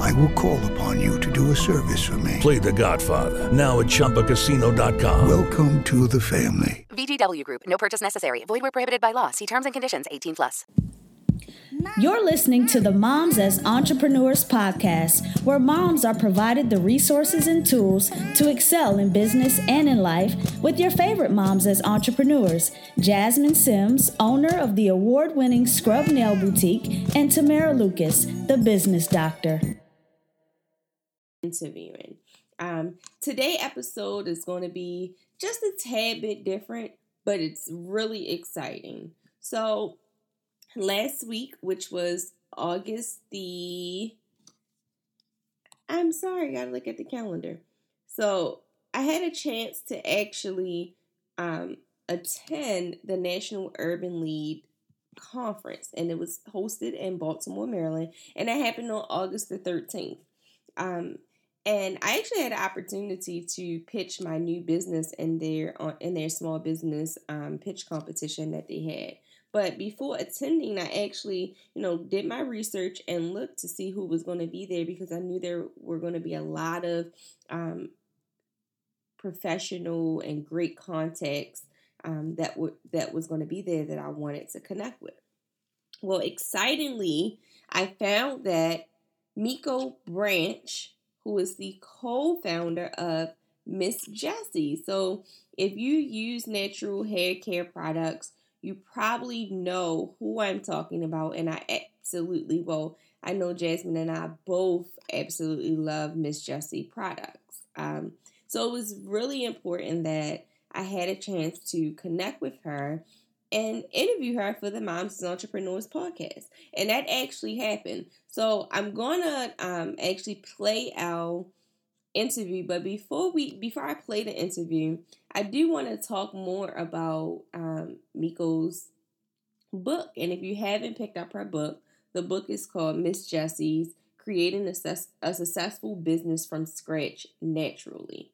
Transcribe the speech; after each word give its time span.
I 0.00 0.12
will 0.12 0.30
call 0.30 0.58
upon 0.72 1.00
you 1.00 1.18
to 1.20 1.30
do 1.30 1.50
a 1.50 1.56
service 1.56 2.02
for 2.02 2.18
me. 2.18 2.38
Play 2.40 2.58
The 2.58 2.72
Godfather 2.72 3.52
now 3.52 3.80
at 3.80 3.86
ChumbaCasino.com. 3.86 5.28
Welcome 5.28 5.82
to 5.84 6.06
the 6.06 6.20
family. 6.20 6.86
VGW 6.90 7.44
Group. 7.44 7.62
No 7.66 7.78
purchase 7.78 8.00
necessary. 8.00 8.44
Void 8.44 8.62
where 8.62 8.70
prohibited 8.70 9.00
by 9.00 9.12
law. 9.12 9.30
See 9.30 9.46
terms 9.46 9.66
and 9.66 9.72
conditions. 9.72 10.06
18 10.10 10.36
plus. 10.36 10.64
You're 11.98 12.24
listening 12.24 12.66
to 12.68 12.80
the 12.80 12.92
Moms 12.92 13.38
as 13.38 13.64
Entrepreneurs 13.64 14.44
podcast, 14.44 15.42
where 15.42 15.58
moms 15.58 16.04
are 16.04 16.14
provided 16.14 16.70
the 16.70 16.78
resources 16.78 17.46
and 17.46 17.64
tools 17.66 18.10
to 18.36 18.48
excel 18.48 18.98
in 18.98 19.12
business 19.12 19.58
and 19.66 19.88
in 19.88 19.98
life 19.98 20.60
with 20.62 20.78
your 20.78 20.90
favorite 20.90 21.32
moms 21.32 21.66
as 21.66 21.82
entrepreneurs 21.82 22.70
Jasmine 23.00 23.54
Sims, 23.54 24.10
owner 24.20 24.56
of 24.56 24.76
the 24.76 24.88
award 24.88 25.34
winning 25.34 25.66
Scrub 25.66 26.06
Nail 26.08 26.36
Boutique, 26.36 27.16
and 27.16 27.32
Tamara 27.32 27.72
Lucas, 27.72 28.26
the 28.46 28.58
business 28.62 29.06
doctor. 29.06 29.60
Interviewing. 31.42 32.16
Um, 32.58 32.94
today 33.20 33.56
episode 33.60 34.28
is 34.28 34.44
going 34.44 34.62
to 34.62 34.68
be 34.68 35.14
just 35.40 35.60
a 35.62 35.72
tad 35.78 36.20
bit 36.22 36.44
different, 36.44 36.92
but 37.24 37.40
it's 37.40 37.68
really 37.70 38.30
exciting. 38.30 39.10
So 39.40 39.96
last 40.76 41.26
week, 41.26 41.56
which 41.60 41.90
was 41.90 42.32
August 42.56 43.20
the 43.30 44.14
I'm 45.88 46.12
sorry, 46.12 46.48
I 46.48 46.52
gotta 46.52 46.70
look 46.70 46.86
at 46.86 46.96
the 46.96 47.04
calendar. 47.04 47.58
So 48.06 48.60
I 48.94 49.02
had 49.02 49.22
a 49.22 49.34
chance 49.34 49.80
to 49.88 50.20
actually 50.20 50.94
um, 51.38 51.78
attend 52.08 52.98
the 53.04 53.16
National 53.16 53.74
Urban 53.78 54.20
League 54.20 54.62
conference, 55.16 55.90
and 55.94 56.10
it 56.10 56.18
was 56.18 56.40
hosted 56.54 56.94
in 56.94 57.18
Baltimore, 57.18 57.66
Maryland, 57.66 58.12
and 58.36 58.48
it 58.48 58.64
happened 58.64 58.90
on 58.90 59.04
August 59.10 59.48
the 59.48 59.58
13th. 59.58 60.18
Um, 60.76 61.18
and 61.64 61.98
I 62.02 62.18
actually 62.18 62.42
had 62.42 62.52
an 62.52 62.58
opportunity 62.58 63.44
to 63.56 63.80
pitch 63.80 64.20
my 64.20 64.38
new 64.38 64.60
business 64.60 65.12
in 65.12 65.38
their 65.38 65.74
in 66.00 66.14
their 66.14 66.28
small 66.28 66.58
business 66.58 67.18
um, 67.28 67.58
pitch 67.58 67.88
competition 67.88 68.50
that 68.52 68.68
they 68.68 68.82
had. 68.82 69.18
But 69.52 69.76
before 69.76 70.16
attending, 70.16 70.78
I 70.78 71.04
actually, 71.04 71.56
you 71.74 71.82
know, 71.82 71.98
did 71.98 72.26
my 72.26 72.40
research 72.40 73.02
and 73.06 73.34
looked 73.34 73.58
to 73.58 73.68
see 73.68 73.90
who 73.90 74.06
was 74.06 74.22
going 74.22 74.38
to 74.38 74.46
be 74.46 74.64
there 74.64 74.86
because 74.86 75.12
I 75.12 75.18
knew 75.18 75.38
there 75.38 75.66
were 75.76 75.98
going 75.98 76.14
to 76.14 76.20
be 76.20 76.34
a 76.34 76.42
lot 76.42 76.86
of 76.86 77.12
um, 77.50 77.90
professional 79.18 80.20
and 80.20 80.44
great 80.44 80.76
contacts 80.76 81.66
um, 82.02 82.34
that 82.36 82.56
were 82.56 82.72
that 82.92 83.12
was 83.12 83.26
going 83.26 83.40
to 83.40 83.46
be 83.46 83.62
there 83.62 83.84
that 83.84 83.98
I 83.98 84.08
wanted 84.08 84.48
to 84.50 84.60
connect 84.60 85.00
with. 85.02 85.14
Well, 86.00 86.18
excitingly, 86.18 87.38
I 87.70 87.86
found 87.86 88.44
that 88.44 88.88
Miko 89.36 89.96
Branch, 90.06 90.91
who 91.24 91.38
is 91.38 91.56
the 91.56 91.78
co-founder 91.80 92.86
of 92.98 93.30
Miss 93.66 94.06
Jessie. 94.06 94.82
So, 94.84 95.24
if 95.56 95.76
you 95.76 95.94
use 95.94 96.46
natural 96.46 97.04
hair 97.04 97.36
care 97.36 97.64
products, 97.64 98.32
you 98.62 98.76
probably 98.92 99.48
know 99.50 100.14
who 100.18 100.40
I'm 100.40 100.60
talking 100.60 101.04
about, 101.04 101.36
and 101.36 101.50
I 101.50 101.62
absolutely 101.68 102.60
well, 102.60 102.96
I 103.22 103.32
know 103.34 103.52
Jasmine 103.52 103.96
and 103.96 104.10
I 104.10 104.30
both 104.44 104.86
absolutely 105.12 105.76
love 105.76 106.16
Miss 106.16 106.42
Jessie 106.42 106.84
products. 106.84 107.60
Um, 107.76 108.12
so 108.48 108.68
it 108.68 108.72
was 108.72 108.96
really 109.04 109.44
important 109.44 110.04
that 110.04 110.46
I 110.72 110.82
had 110.82 111.08
a 111.08 111.14
chance 111.14 111.58
to 111.70 111.92
connect 111.92 112.40
with 112.40 112.54
her 112.64 113.04
and 113.52 113.84
interview 113.92 114.36
her 114.38 114.56
for 114.58 114.70
the 114.70 114.80
Moms 114.80 115.22
as 115.22 115.28
Entrepreneurs 115.28 115.86
podcast. 115.86 116.46
And 116.74 116.88
that 116.88 117.08
actually 117.08 117.56
happened. 117.56 118.06
So 118.28 118.68
I'm 118.70 118.92
gonna 118.94 119.52
um, 119.58 119.96
actually 120.02 120.42
play 120.56 120.92
our 120.96 121.44
interview, 122.14 122.66
but 122.66 122.84
before 122.84 123.32
we 123.32 123.54
before 123.56 123.84
I 123.84 123.94
play 123.94 124.22
the 124.24 124.34
interview, 124.34 124.98
I 125.34 125.42
do 125.42 125.70
want 125.70 125.88
to 125.88 125.96
talk 125.96 126.34
more 126.34 126.70
about 126.70 127.42
um, 127.54 127.96
Miko's 128.14 128.88
book. 129.72 130.10
And 130.16 130.32
if 130.32 130.42
you 130.42 130.56
haven't 130.56 130.98
picked 130.98 131.16
up 131.16 131.32
her 131.32 131.44
book, 131.44 131.80
the 132.12 132.22
book 132.22 132.46
is 132.48 132.66
called 132.66 132.96
Miss 132.96 133.26
Jessie's 133.26 133.94
Creating 134.18 134.68
a, 134.68 134.96
a 135.22 135.34
Successful 135.34 135.96
Business 135.96 136.46
from 136.46 136.64
Scratch 136.64 137.26
Naturally. 137.40 138.30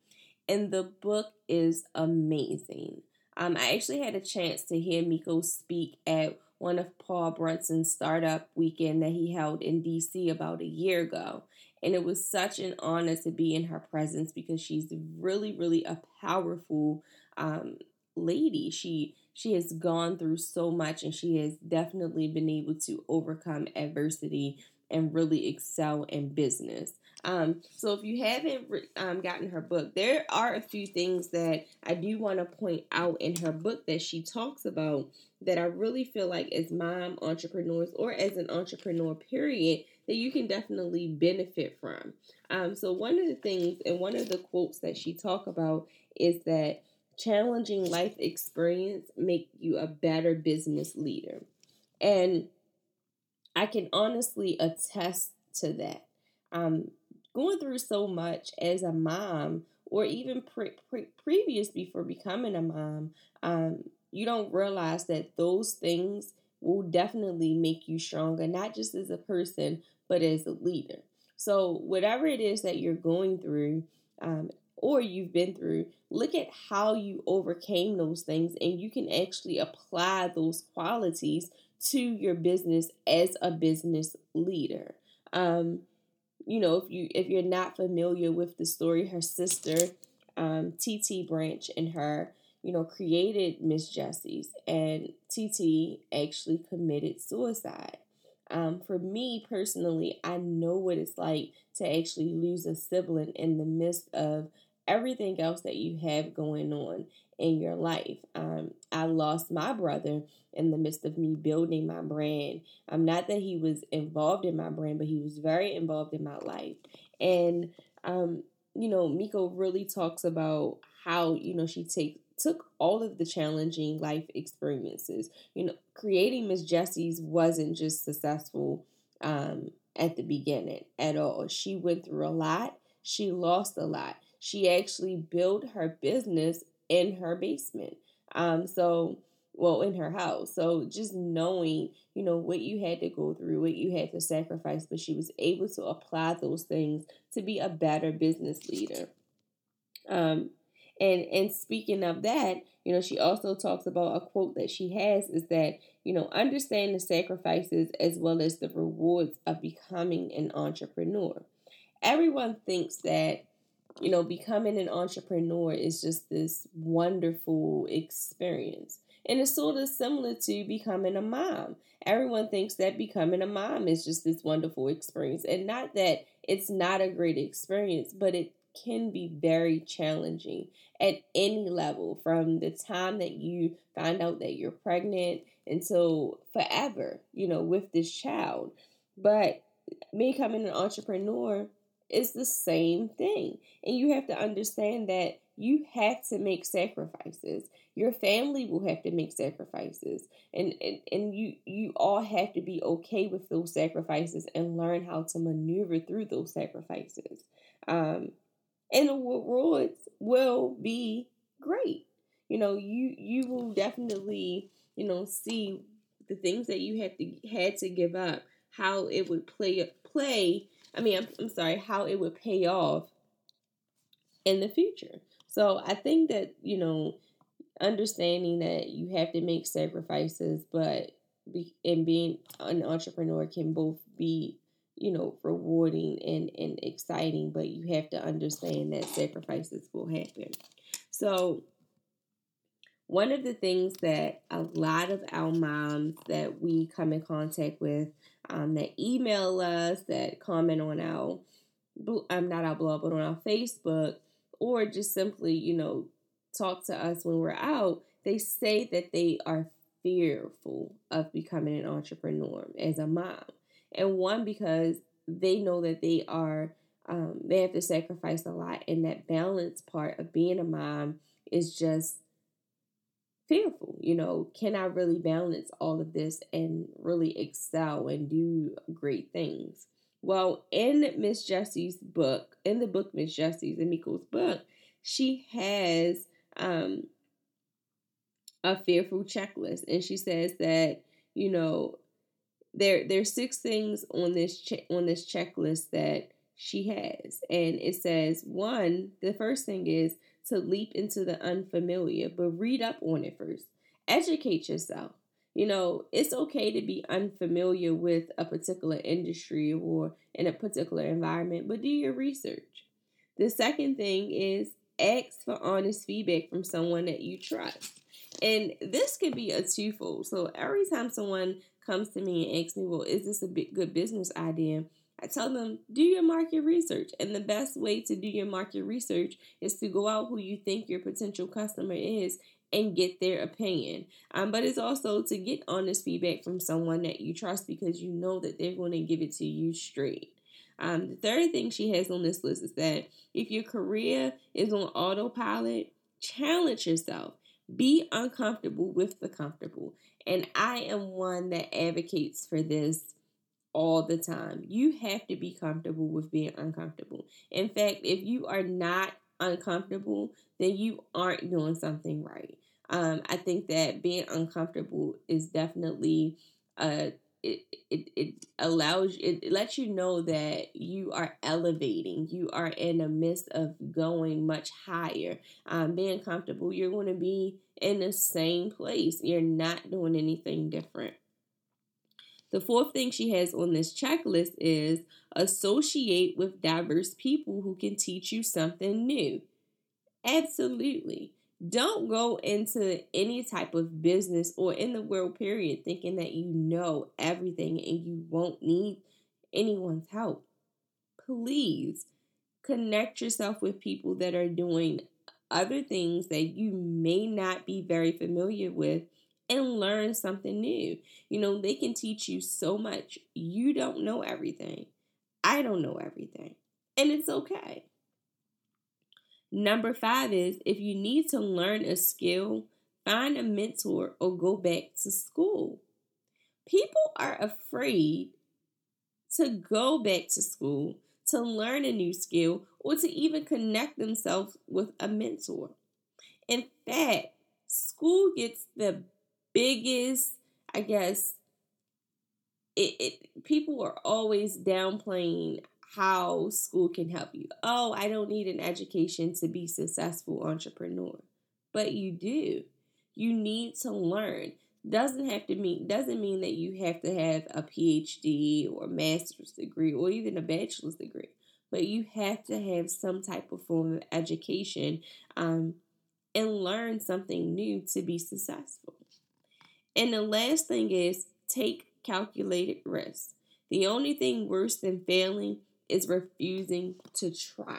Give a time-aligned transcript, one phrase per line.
[0.48, 3.02] And the book is amazing.
[3.38, 7.92] Um, I actually had a chance to hear Miko speak at one of Paul Brunson's
[7.92, 11.44] startup weekend that he held in DC about a year ago.
[11.80, 15.84] And it was such an honor to be in her presence because she's really, really
[15.84, 17.04] a powerful
[17.36, 17.76] um,
[18.16, 18.70] lady.
[18.70, 23.68] She she has gone through so much and she has definitely been able to overcome
[23.76, 24.58] adversity
[24.90, 26.94] and really excel in business.
[27.24, 31.66] Um, so if you haven't um, gotten her book, there are a few things that
[31.82, 35.08] I do want to point out in her book that she talks about
[35.42, 40.32] that I really feel like as mom entrepreneurs or as an entrepreneur period that you
[40.32, 42.14] can definitely benefit from.
[42.50, 45.86] Um, so one of the things and one of the quotes that she talk about
[46.16, 46.82] is that
[47.16, 51.40] challenging life experience make you a better business leader.
[52.00, 52.48] And
[53.54, 56.06] I can honestly attest to that.
[56.52, 56.90] Um,
[57.38, 62.60] going through so much as a mom, or even pre- pre- previous before becoming a
[62.60, 63.12] mom,
[63.44, 69.08] um, you don't realize that those things will definitely make you stronger, not just as
[69.08, 70.98] a person, but as a leader.
[71.36, 73.84] So, whatever it is that you're going through
[74.20, 79.08] um, or you've been through, look at how you overcame those things, and you can
[79.12, 81.52] actually apply those qualities
[81.90, 84.96] to your business as a business leader.
[85.32, 85.82] Um,
[86.48, 89.76] you know, if you if you're not familiar with the story, her sister,
[90.38, 92.32] um, Titi Branch, and her,
[92.62, 97.98] you know, created Miss Jessie's, and TT actually committed suicide.
[98.50, 103.58] Um, for me personally, I know what it's like to actually lose a sibling in
[103.58, 104.48] the midst of
[104.86, 107.04] everything else that you have going on
[107.38, 108.18] in your life.
[108.34, 112.62] Um, I lost my brother in the midst of me building my brand.
[112.88, 116.24] Um, not that he was involved in my brand, but he was very involved in
[116.24, 116.76] my life.
[117.20, 117.70] And
[118.04, 118.42] um,
[118.74, 123.26] you know, Miko really talks about how you know she takes took all of the
[123.26, 125.30] challenging life experiences.
[125.54, 128.86] You know, creating Miss Jessie's wasn't just successful
[129.20, 131.48] um, at the beginning at all.
[131.48, 132.78] She went through a lot.
[133.02, 134.16] She lost a lot.
[134.38, 137.96] She actually built her business in her basement.
[138.34, 139.18] Um, so
[139.58, 140.54] well in her house.
[140.54, 144.20] So just knowing, you know, what you had to go through, what you had to
[144.20, 147.04] sacrifice, but she was able to apply those things
[147.34, 149.08] to be a better business leader.
[150.08, 150.50] Um,
[151.00, 154.94] and and speaking of that, you know, she also talks about a quote that she
[154.94, 155.74] has is that,
[156.04, 161.42] you know, understand the sacrifices as well as the rewards of becoming an entrepreneur.
[162.02, 163.44] Everyone thinks that
[164.00, 168.98] you know, becoming an entrepreneur is just this wonderful experience.
[169.26, 171.76] And it's sort of similar to becoming a mom.
[172.06, 175.44] Everyone thinks that becoming a mom is just this wonderful experience.
[175.44, 178.52] And not that it's not a great experience, but it
[178.84, 180.68] can be very challenging
[181.00, 187.20] at any level from the time that you find out that you're pregnant until forever,
[187.34, 188.72] you know, with this child.
[189.16, 189.62] But
[190.12, 191.66] me becoming an entrepreneur
[192.10, 193.58] is the same thing.
[193.84, 197.64] And you have to understand that you have to make sacrifices.
[197.94, 200.22] Your family will have to make sacrifices.
[200.54, 205.04] And, and, and you, you all have to be okay with those sacrifices and learn
[205.04, 207.42] how to maneuver through those sacrifices.
[207.88, 208.30] Um,
[208.92, 211.28] and the rewards will be
[211.60, 212.06] great.
[212.48, 215.82] You know, you you will definitely, you know, see
[216.28, 220.68] the things that you had to had to give up, how it would play play
[220.94, 223.08] I mean, I'm, I'm sorry, how it would pay off
[224.44, 225.20] in the future.
[225.48, 227.18] So I think that, you know,
[227.80, 231.12] understanding that you have to make sacrifices, but
[231.52, 234.58] be, and being an entrepreneur can both be,
[234.96, 240.50] you know, rewarding and, and exciting, but you have to understand that sacrifices will happen.
[241.10, 241.62] So
[243.06, 247.80] one of the things that a lot of our moms that we come in contact
[247.80, 248.08] with
[248.50, 251.38] um, that email us, that comment on our,
[252.30, 254.16] I'm um, not our blog, but on our Facebook,
[254.58, 256.06] or just simply, you know,
[256.56, 259.68] talk to us when we're out, they say that they are
[260.02, 263.44] fearful of becoming an entrepreneur as a mom.
[263.92, 264.96] And one, because
[265.26, 266.72] they know that they are,
[267.08, 268.84] um, they have to sacrifice a lot.
[268.88, 272.16] And that balance part of being a mom is just
[273.48, 273.96] fearful.
[274.00, 279.30] You know, can I really balance all of this and really excel and do great
[279.32, 279.86] things?
[280.22, 284.60] Well, in Miss Jessie's book, in the book Miss Jessie's and Miko's book,
[285.02, 287.04] she has um,
[288.64, 291.02] a fearful checklist, and she says that
[291.34, 291.98] you know
[292.74, 297.94] there there's six things on this che- on this checklist that she has, and it
[297.94, 299.12] says one.
[299.22, 300.16] The first thing is
[300.48, 303.66] to leap into the unfamiliar, but read up on it first.
[304.08, 305.12] Educate yourself.
[305.54, 311.04] You know, it's okay to be unfamiliar with a particular industry or in a particular
[311.04, 312.62] environment, but do your research.
[313.36, 318.00] The second thing is ask for honest feedback from someone that you trust.
[318.42, 320.26] And this could be a twofold.
[320.26, 323.94] So every time someone comes to me and asks me, well, is this a good
[323.94, 324.84] business idea?
[325.20, 327.10] I tell them, do your market research.
[327.18, 330.56] And the best way to do your market research is to go out who you
[330.56, 332.38] think your potential customer is
[332.72, 334.06] and get their opinion.
[334.32, 338.12] Um, but it's also to get honest feedback from someone that you trust because you
[338.12, 340.32] know that they're going to give it to you straight.
[340.78, 344.72] Um, the third thing she has on this list is that if your career is
[344.72, 347.34] on autopilot, challenge yourself.
[347.74, 349.94] Be uncomfortable with the comfortable.
[350.26, 353.14] And I am one that advocates for this
[353.72, 354.62] all the time.
[354.66, 357.26] You have to be comfortable with being uncomfortable.
[357.50, 362.58] In fact, if you are not uncomfortable, then you aren't doing something right.
[362.90, 366.38] Um, I think that being uncomfortable is definitely
[366.76, 367.10] uh,
[367.42, 367.60] it,
[367.90, 372.98] it it allows it, it lets you know that you are elevating you are in
[372.98, 378.12] the midst of going much higher um, being comfortable you're going to be in the
[378.12, 381.14] same place you're not doing anything different
[382.50, 385.00] the fourth thing she has on this checklist is
[385.36, 389.42] associate with diverse people who can teach you something new.
[390.24, 391.32] Absolutely.
[391.66, 396.46] Don't go into any type of business or in the world, period, thinking that you
[396.46, 398.98] know everything and you won't need
[399.52, 400.44] anyone's help.
[401.24, 402.06] Please
[402.62, 405.00] connect yourself with people that are doing
[405.50, 409.02] other things that you may not be very familiar with
[409.48, 410.98] and learn something new.
[411.28, 413.18] You know, they can teach you so much.
[413.34, 414.86] You don't know everything.
[415.42, 416.54] I don't know everything.
[416.96, 417.84] And it's okay.
[419.50, 422.66] Number five is if you need to learn a skill,
[423.04, 425.80] find a mentor or go back to school.
[426.66, 428.30] People are afraid
[429.36, 430.96] to go back to school,
[431.28, 435.70] to learn a new skill, or to even connect themselves with a mentor.
[436.46, 437.28] In fact,
[437.66, 439.02] school gets the
[439.58, 440.34] biggest,
[440.72, 441.34] I guess,
[442.76, 445.64] it, it people are always downplaying
[445.96, 447.48] how school can help you.
[447.64, 451.18] Oh, I don't need an education to be successful entrepreneur.
[451.72, 452.62] But you do.
[453.16, 454.52] You need to learn.
[454.88, 459.50] Doesn't have to mean doesn't mean that you have to have a PhD or master's
[459.50, 461.30] degree or even a bachelor's degree.
[461.72, 465.02] But you have to have some type of form of education
[465.36, 465.74] um,
[466.32, 468.97] and learn something new to be successful.
[469.98, 473.34] And the last thing is take calculated risks.
[473.68, 477.78] The only thing worse than failing is refusing to try.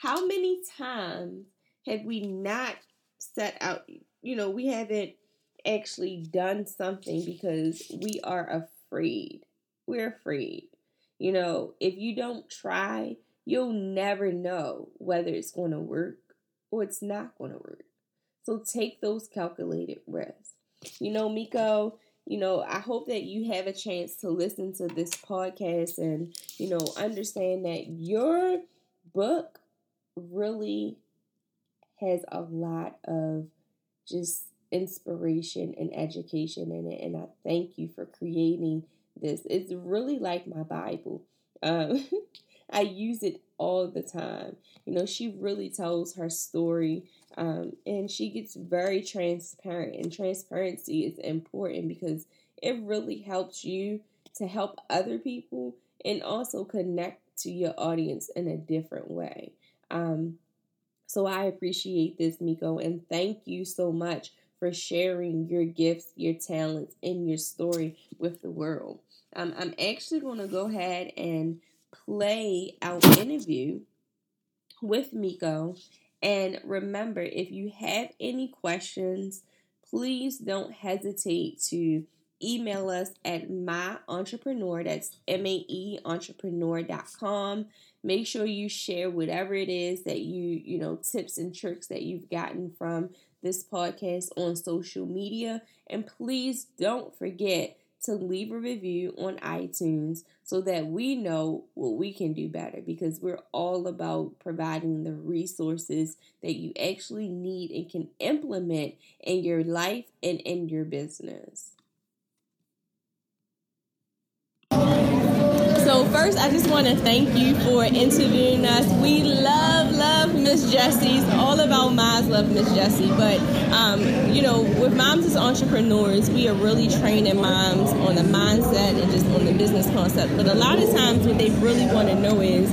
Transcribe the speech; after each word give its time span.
How 0.00 0.24
many 0.24 0.60
times 0.78 1.46
have 1.84 2.02
we 2.04 2.20
not 2.20 2.76
set 3.18 3.56
out, 3.60 3.90
you 4.22 4.36
know, 4.36 4.50
we 4.50 4.68
haven't 4.68 5.14
actually 5.66 6.28
done 6.30 6.64
something 6.64 7.24
because 7.24 7.90
we 8.00 8.20
are 8.22 8.48
afraid. 8.48 9.44
We're 9.88 10.08
afraid. 10.08 10.68
You 11.18 11.32
know, 11.32 11.74
if 11.80 11.96
you 11.96 12.14
don't 12.14 12.48
try, 12.48 13.16
you'll 13.44 13.72
never 13.72 14.32
know 14.32 14.90
whether 14.98 15.30
it's 15.30 15.50
going 15.50 15.72
to 15.72 15.80
work 15.80 16.18
or 16.70 16.84
it's 16.84 17.02
not 17.02 17.36
going 17.36 17.50
to 17.50 17.58
work. 17.58 17.82
So 18.44 18.58
take 18.64 19.00
those 19.00 19.26
calculated 19.26 19.98
risks. 20.06 20.52
You 20.98 21.10
know, 21.10 21.28
Miko, 21.28 21.98
you 22.26 22.38
know, 22.38 22.62
I 22.62 22.78
hope 22.78 23.08
that 23.08 23.22
you 23.24 23.52
have 23.52 23.66
a 23.66 23.72
chance 23.72 24.16
to 24.16 24.30
listen 24.30 24.72
to 24.74 24.88
this 24.88 25.10
podcast 25.10 25.98
and, 25.98 26.34
you 26.58 26.68
know, 26.68 26.80
understand 26.96 27.64
that 27.64 27.86
your 27.88 28.60
book 29.12 29.60
really 30.16 30.96
has 32.00 32.24
a 32.32 32.40
lot 32.40 32.98
of 33.04 33.46
just 34.08 34.44
inspiration 34.72 35.74
and 35.78 35.90
education 35.96 36.72
in 36.72 36.90
it. 36.90 37.02
And 37.04 37.16
I 37.16 37.26
thank 37.44 37.78
you 37.78 37.88
for 37.88 38.06
creating 38.06 38.84
this. 39.20 39.42
It's 39.50 39.72
really 39.72 40.18
like 40.18 40.46
my 40.46 40.62
Bible. 40.62 41.22
Um, 41.62 42.06
I 42.70 42.82
use 42.82 43.22
it 43.22 43.40
all 43.60 43.86
the 43.86 44.02
time. 44.02 44.56
You 44.86 44.94
know, 44.94 45.06
she 45.06 45.34
really 45.38 45.68
tells 45.70 46.14
her 46.16 46.30
story 46.30 47.04
um, 47.36 47.74
and 47.86 48.10
she 48.10 48.30
gets 48.30 48.54
very 48.56 49.02
transparent. 49.02 49.96
And 49.96 50.12
transparency 50.12 51.04
is 51.06 51.18
important 51.18 51.88
because 51.88 52.26
it 52.62 52.78
really 52.82 53.20
helps 53.20 53.64
you 53.64 54.00
to 54.36 54.46
help 54.46 54.78
other 54.88 55.18
people 55.18 55.76
and 56.04 56.22
also 56.22 56.64
connect 56.64 57.20
to 57.42 57.50
your 57.50 57.74
audience 57.78 58.30
in 58.30 58.48
a 58.48 58.56
different 58.56 59.10
way. 59.10 59.52
Um, 59.90 60.38
so 61.06 61.26
I 61.26 61.44
appreciate 61.44 62.18
this, 62.18 62.40
Miko, 62.40 62.78
and 62.78 63.06
thank 63.08 63.40
you 63.46 63.64
so 63.64 63.92
much 63.92 64.32
for 64.58 64.72
sharing 64.72 65.48
your 65.48 65.64
gifts, 65.64 66.12
your 66.16 66.34
talents, 66.34 66.94
and 67.02 67.28
your 67.28 67.38
story 67.38 67.96
with 68.18 68.42
the 68.42 68.50
world. 68.50 69.00
Um, 69.34 69.54
I'm 69.58 69.74
actually 69.80 70.20
going 70.20 70.38
to 70.38 70.46
go 70.48 70.66
ahead 70.66 71.12
and 71.16 71.60
play 71.92 72.76
our 72.82 73.00
interview 73.18 73.80
with 74.82 75.12
Miko. 75.12 75.76
And 76.22 76.60
remember, 76.64 77.22
if 77.22 77.50
you 77.50 77.70
have 77.78 78.08
any 78.20 78.48
questions, 78.48 79.42
please 79.88 80.38
don't 80.38 80.72
hesitate 80.72 81.60
to 81.68 82.04
email 82.42 82.88
us 82.88 83.10
at 83.24 83.50
my 83.50 83.98
entrepreneur 84.08 84.82
that's 84.82 85.18
m-a-e 85.28 85.98
entrepreneur.com 86.04 87.66
make 88.02 88.26
sure 88.26 88.46
you 88.46 88.68
share 88.68 89.10
whatever 89.10 89.54
it 89.54 89.68
is 89.68 90.04
that 90.04 90.20
you 90.20 90.60
you 90.64 90.78
know 90.78 90.96
tips 90.96 91.36
and 91.36 91.54
tricks 91.54 91.86
that 91.88 92.02
you've 92.02 92.30
gotten 92.30 92.70
from 92.78 93.10
this 93.42 93.62
podcast 93.62 94.28
on 94.36 94.56
social 94.56 95.04
media 95.04 95.60
and 95.88 96.06
please 96.06 96.64
don't 96.78 97.14
forget 97.18 97.76
to 98.02 98.14
leave 98.14 98.50
a 98.50 98.58
review 98.58 99.14
on 99.18 99.36
iTunes 99.38 100.24
so 100.42 100.60
that 100.62 100.86
we 100.86 101.14
know 101.16 101.64
what 101.74 101.96
we 101.96 102.12
can 102.12 102.32
do 102.32 102.48
better 102.48 102.80
because 102.84 103.20
we're 103.20 103.40
all 103.52 103.86
about 103.86 104.38
providing 104.38 105.04
the 105.04 105.12
resources 105.12 106.16
that 106.42 106.56
you 106.56 106.72
actually 106.80 107.28
need 107.28 107.70
and 107.70 107.90
can 107.90 108.08
implement 108.18 108.94
in 109.20 109.44
your 109.44 109.62
life 109.62 110.06
and 110.22 110.40
in 110.40 110.68
your 110.68 110.84
business. 110.84 111.72
So 115.90 116.04
first, 116.04 116.38
I 116.38 116.48
just 116.48 116.70
want 116.70 116.86
to 116.86 116.94
thank 116.94 117.36
you 117.36 117.56
for 117.64 117.82
interviewing 117.82 118.64
us. 118.64 118.86
We 119.02 119.24
love, 119.24 119.90
love 119.90 120.36
Miss 120.36 120.70
Jessie's. 120.70 121.28
All 121.30 121.58
of 121.58 121.72
our 121.72 121.90
moms 121.90 122.28
love 122.28 122.48
Miss 122.48 122.72
Jessie. 122.76 123.08
But, 123.08 123.40
um, 123.72 124.00
you 124.32 124.40
know, 124.40 124.62
with 124.62 124.96
Moms 124.96 125.26
as 125.26 125.36
Entrepreneurs, 125.36 126.30
we 126.30 126.46
are 126.46 126.54
really 126.54 126.86
training 126.86 127.34
moms 127.34 127.90
on 127.90 128.14
the 128.14 128.22
mindset 128.22 129.02
and 129.02 129.10
just 129.10 129.26
on 129.34 129.44
the 129.44 129.52
business 129.52 129.90
concept. 129.90 130.36
But 130.36 130.46
a 130.46 130.54
lot 130.54 130.78
of 130.80 130.94
times 130.94 131.26
what 131.26 131.38
they 131.38 131.50
really 131.58 131.92
want 131.92 132.06
to 132.06 132.14
know 132.14 132.40
is 132.40 132.70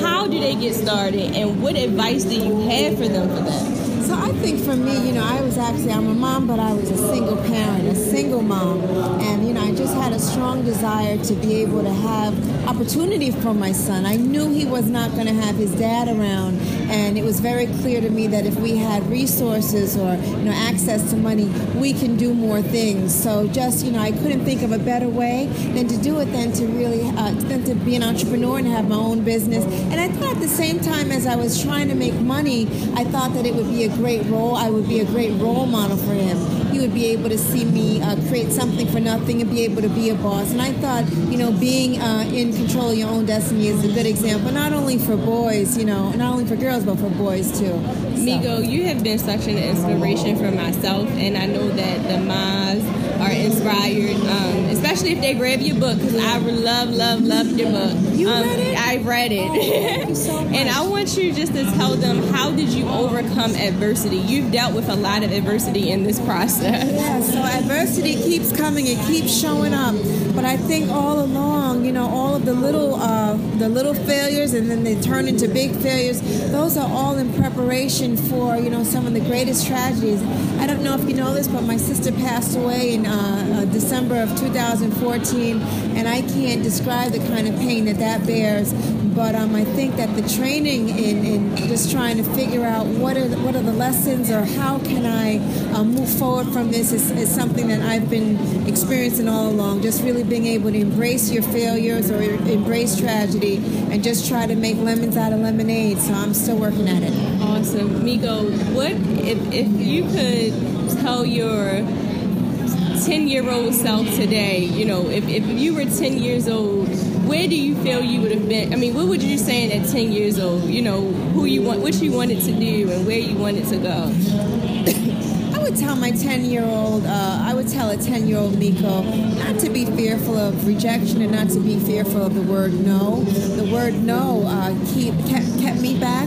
how 0.00 0.28
do 0.28 0.38
they 0.38 0.54
get 0.54 0.76
started 0.76 1.34
and 1.34 1.60
what 1.60 1.74
advice 1.74 2.22
do 2.22 2.36
you 2.36 2.60
have 2.60 2.96
for 2.96 3.08
them 3.08 3.28
for 3.28 3.42
that? 3.42 3.80
So 4.10 4.14
I 4.14 4.32
think 4.34 4.60
for 4.64 4.74
me, 4.74 5.06
you 5.06 5.12
know, 5.12 5.24
I 5.24 5.40
was 5.40 5.58
actually, 5.58 5.92
I'm 5.92 6.06
a 6.06 6.14
mom, 6.14 6.46
but 6.46 6.58
I 6.58 6.72
was 6.72 6.90
a 6.90 6.96
single 6.96 7.36
parent, 7.36 7.86
a 7.88 7.94
single 7.94 8.42
mom. 8.42 8.80
And, 9.20 9.46
you 9.46 9.52
know, 9.52 9.62
I 9.62 9.72
just 9.72 9.94
had 9.94 10.12
a 10.12 10.18
strong 10.40 10.64
desire 10.64 11.22
to 11.22 11.34
be 11.34 11.56
able 11.56 11.82
to 11.82 11.92
have 11.92 12.66
opportunity 12.66 13.30
for 13.30 13.52
my 13.52 13.72
son. 13.72 14.06
I 14.06 14.16
knew 14.16 14.48
he 14.48 14.64
was 14.64 14.88
not 14.88 15.10
going 15.10 15.26
to 15.26 15.34
have 15.34 15.56
his 15.56 15.70
dad 15.74 16.08
around. 16.08 16.58
And 16.90 17.18
it 17.18 17.24
was 17.24 17.40
very 17.40 17.66
clear 17.66 18.00
to 18.00 18.08
me 18.08 18.26
that 18.28 18.46
if 18.46 18.56
we 18.56 18.78
had 18.78 19.06
resources 19.10 19.98
or, 19.98 20.14
you 20.14 20.44
know, 20.44 20.52
access 20.52 21.10
to 21.10 21.16
money, 21.18 21.44
we 21.74 21.92
can 21.92 22.16
do 22.16 22.32
more 22.32 22.62
things. 22.62 23.14
So 23.14 23.48
just, 23.48 23.84
you 23.84 23.92
know, 23.92 23.98
I 23.98 24.12
couldn't 24.12 24.46
think 24.46 24.62
of 24.62 24.72
a 24.72 24.78
better 24.78 25.08
way 25.08 25.44
than 25.74 25.86
to 25.88 25.98
do 25.98 26.20
it 26.20 26.32
than 26.32 26.52
to 26.52 26.66
really, 26.68 27.06
uh, 27.18 27.32
than 27.32 27.62
to 27.64 27.74
be 27.74 27.94
an 27.96 28.02
entrepreneur 28.02 28.56
and 28.56 28.66
have 28.66 28.88
my 28.88 28.96
own 28.96 29.22
business. 29.22 29.62
And 29.92 30.00
I 30.00 30.08
thought 30.08 30.36
at 30.36 30.40
the 30.40 30.48
same 30.48 30.80
time 30.80 31.12
as 31.12 31.26
I 31.26 31.36
was 31.36 31.62
trying 31.62 31.88
to 31.88 31.94
make 31.94 32.14
money, 32.14 32.62
I 32.96 33.04
thought 33.04 33.34
that 33.34 33.44
it 33.44 33.54
would 33.54 33.68
be 33.68 33.84
a 33.84 33.94
great 33.96 34.24
role. 34.24 34.56
I 34.56 34.70
would 34.70 34.88
be 34.88 35.00
a 35.00 35.04
great 35.04 35.38
role 35.38 35.66
model 35.66 35.98
for 35.98 36.14
him. 36.14 36.38
He 36.70 36.80
would 36.80 36.94
be 36.94 37.06
able 37.06 37.28
to 37.28 37.38
see 37.38 37.64
me 37.64 38.00
uh, 38.00 38.16
create 38.28 38.52
something 38.52 38.86
for 38.88 39.00
nothing 39.00 39.40
and 39.40 39.50
be 39.50 39.62
able 39.64 39.82
to 39.82 39.88
be 39.88 40.10
a 40.10 40.14
boss. 40.14 40.52
And 40.52 40.62
I 40.62 40.72
thought, 40.72 41.10
you 41.30 41.38
know, 41.38 41.52
being 41.52 42.00
uh, 42.00 42.28
in 42.32 42.52
control 42.52 42.90
of 42.90 42.98
your 42.98 43.08
own 43.08 43.26
destiny 43.26 43.68
is 43.68 43.84
a 43.84 43.88
good 43.88 44.06
example, 44.06 44.52
not 44.52 44.72
only 44.72 44.98
for 44.98 45.16
boys, 45.16 45.76
you 45.76 45.84
know, 45.84 46.10
not 46.12 46.32
only 46.32 46.46
for 46.46 46.56
girls, 46.56 46.84
but 46.84 46.98
for 46.98 47.10
boys 47.10 47.58
too. 47.58 47.66
So. 47.66 48.16
Miko, 48.16 48.58
you 48.60 48.84
have 48.84 49.02
been 49.02 49.18
such 49.18 49.46
an 49.46 49.58
inspiration 49.58 50.36
for 50.36 50.50
myself, 50.50 51.08
and 51.10 51.36
I 51.36 51.46
know 51.46 51.68
that 51.68 52.02
the 52.02 52.18
Maz 52.24 52.80
are 53.20 53.32
inspired, 53.32 54.16
um, 54.16 54.64
especially 54.66 55.12
if 55.12 55.20
they 55.20 55.34
grab 55.34 55.60
your 55.60 55.78
book, 55.78 55.98
because 55.98 56.16
I 56.16 56.38
love, 56.38 56.90
love, 56.90 57.22
love 57.22 57.46
your 57.48 57.70
book. 57.70 57.96
You 58.12 58.28
um, 58.28 58.42
read 58.42 58.58
it? 58.58 58.78
I 58.78 58.96
read 58.98 59.32
it. 59.32 60.08
Oh, 60.08 60.14
so 60.14 60.38
and 60.38 60.68
I 60.68 60.86
want 60.86 61.16
you 61.16 61.32
just 61.32 61.52
to 61.54 61.64
tell 61.72 61.96
them 61.96 62.22
how 62.34 62.50
did 62.50 62.68
you 62.68 62.88
overcome 62.88 63.54
adversity? 63.54 64.16
You've 64.16 64.52
dealt 64.52 64.74
with 64.74 64.88
a 64.88 64.96
lot 64.96 65.22
of 65.22 65.32
adversity 65.32 65.90
in 65.90 66.02
this 66.02 66.20
process. 66.20 66.59
Yeah, 66.62 67.20
so 67.20 67.38
adversity 67.38 68.14
keeps 68.14 68.54
coming, 68.54 68.86
it 68.86 68.98
keeps 69.06 69.34
showing 69.34 69.72
up. 69.72 69.94
But 70.34 70.44
I 70.44 70.56
think 70.56 70.90
all 70.90 71.20
along, 71.20 71.84
you 71.84 71.92
know, 71.92 72.06
all 72.06 72.34
of 72.34 72.44
the 72.44 72.52
little, 72.52 72.94
uh, 72.94 73.34
the 73.58 73.68
little 73.68 73.94
failures, 73.94 74.52
and 74.54 74.70
then 74.70 74.84
they 74.84 75.00
turn 75.00 75.26
into 75.26 75.48
big 75.48 75.74
failures. 75.76 76.20
Those 76.50 76.76
are 76.76 76.88
all 76.88 77.16
in 77.16 77.32
preparation 77.34 78.16
for, 78.16 78.56
you 78.56 78.70
know, 78.70 78.84
some 78.84 79.06
of 79.06 79.14
the 79.14 79.20
greatest 79.20 79.66
tragedies. 79.66 80.22
I 80.58 80.66
don't 80.66 80.82
know 80.82 80.94
if 80.94 81.08
you 81.08 81.14
know 81.14 81.34
this, 81.34 81.48
but 81.48 81.62
my 81.62 81.76
sister 81.76 82.12
passed 82.12 82.56
away 82.56 82.94
in 82.94 83.06
uh, 83.06 83.62
uh, 83.62 83.64
December 83.72 84.20
of 84.20 84.28
2014, 84.38 85.60
and 85.96 86.08
I 86.08 86.20
can't 86.22 86.62
describe 86.62 87.12
the 87.12 87.18
kind 87.18 87.48
of 87.48 87.56
pain 87.56 87.86
that 87.86 87.98
that 87.98 88.26
bears. 88.26 88.72
But 89.14 89.34
um, 89.34 89.54
I 89.54 89.64
think 89.64 89.96
that 89.96 90.14
the 90.14 90.28
training 90.36 90.88
in, 90.88 91.24
in 91.24 91.56
just 91.68 91.90
trying 91.90 92.16
to 92.18 92.22
figure 92.22 92.64
out 92.64 92.86
what 92.86 93.16
are 93.16 93.28
the, 93.28 93.38
what 93.38 93.54
are 93.54 93.62
the 93.62 93.72
lessons 93.72 94.30
or 94.30 94.44
how 94.44 94.78
can 94.78 95.04
I 95.04 95.38
um, 95.72 95.94
move 95.94 96.08
forward 96.08 96.48
from 96.52 96.70
this 96.70 96.92
is, 96.92 97.10
is 97.10 97.34
something 97.34 97.68
that 97.68 97.80
I've 97.80 98.08
been 98.08 98.66
experiencing 98.68 99.28
all 99.28 99.48
along. 99.48 99.82
Just 99.82 100.02
really 100.02 100.22
being 100.22 100.46
able 100.46 100.70
to 100.70 100.78
embrace 100.78 101.30
your 101.30 101.42
failures 101.42 102.10
or 102.10 102.22
embrace 102.22 102.98
tragedy 102.98 103.56
and 103.90 104.02
just 104.02 104.28
try 104.28 104.46
to 104.46 104.54
make 104.54 104.76
lemons 104.76 105.16
out 105.16 105.32
of 105.32 105.40
lemonade. 105.40 105.98
So 105.98 106.12
I'm 106.12 106.34
still 106.34 106.56
working 106.56 106.88
at 106.88 107.02
it. 107.02 107.12
Awesome, 107.42 108.04
Miko. 108.04 108.50
What 108.74 108.92
if 108.92 109.52
if 109.52 109.68
you 109.80 110.04
could 110.04 111.00
tell 111.00 111.24
your 111.24 111.82
10 113.04 113.28
year 113.28 113.48
old 113.50 113.74
self 113.74 114.06
today, 114.14 114.58
you 114.58 114.84
know, 114.84 115.08
if, 115.08 115.26
if 115.28 115.46
you 115.46 115.74
were 115.74 115.84
10 115.84 116.18
years 116.18 116.48
old, 116.48 116.88
where 117.30 117.46
do 117.46 117.54
you 117.54 117.76
feel 117.84 118.02
you 118.02 118.20
would 118.20 118.32
have 118.32 118.48
been? 118.48 118.72
I 118.72 118.76
mean, 118.76 118.92
what 118.92 119.06
would 119.06 119.22
you 119.22 119.38
say 119.38 119.70
at 119.70 119.86
10 119.86 120.10
years 120.10 120.40
old? 120.40 120.64
You 120.64 120.82
know, 120.82 121.00
who 121.32 121.44
you 121.44 121.62
want, 121.62 121.80
what 121.80 121.94
you 121.94 122.10
wanted 122.10 122.40
to 122.40 122.52
do 122.52 122.90
and 122.90 123.06
where 123.06 123.20
you 123.20 123.36
wanted 123.36 123.68
to 123.68 123.78
go? 123.78 124.12
I 125.56 125.62
would 125.62 125.76
tell 125.76 125.94
my 125.94 126.10
10 126.10 126.46
year 126.46 126.64
old, 126.64 127.06
uh, 127.06 127.38
I 127.46 127.54
would 127.54 127.68
tell 127.68 127.90
a 127.90 127.96
10 127.96 128.26
year 128.26 128.36
old 128.36 128.58
Miko 128.58 129.02
not 129.02 129.60
to 129.60 129.70
be 129.70 129.84
fearful 129.84 130.36
of 130.36 130.66
rejection 130.66 131.22
and 131.22 131.30
not 131.30 131.50
to 131.50 131.60
be 131.60 131.78
fearful 131.78 132.26
of 132.26 132.34
the 132.34 132.42
word 132.42 132.72
no. 132.72 133.22
The 133.22 133.70
word 133.72 133.94
no 133.94 134.42
uh, 134.46 134.74
keep, 134.92 135.14
kept, 135.28 135.56
kept 135.60 135.80
me 135.80 136.00
back, 136.00 136.26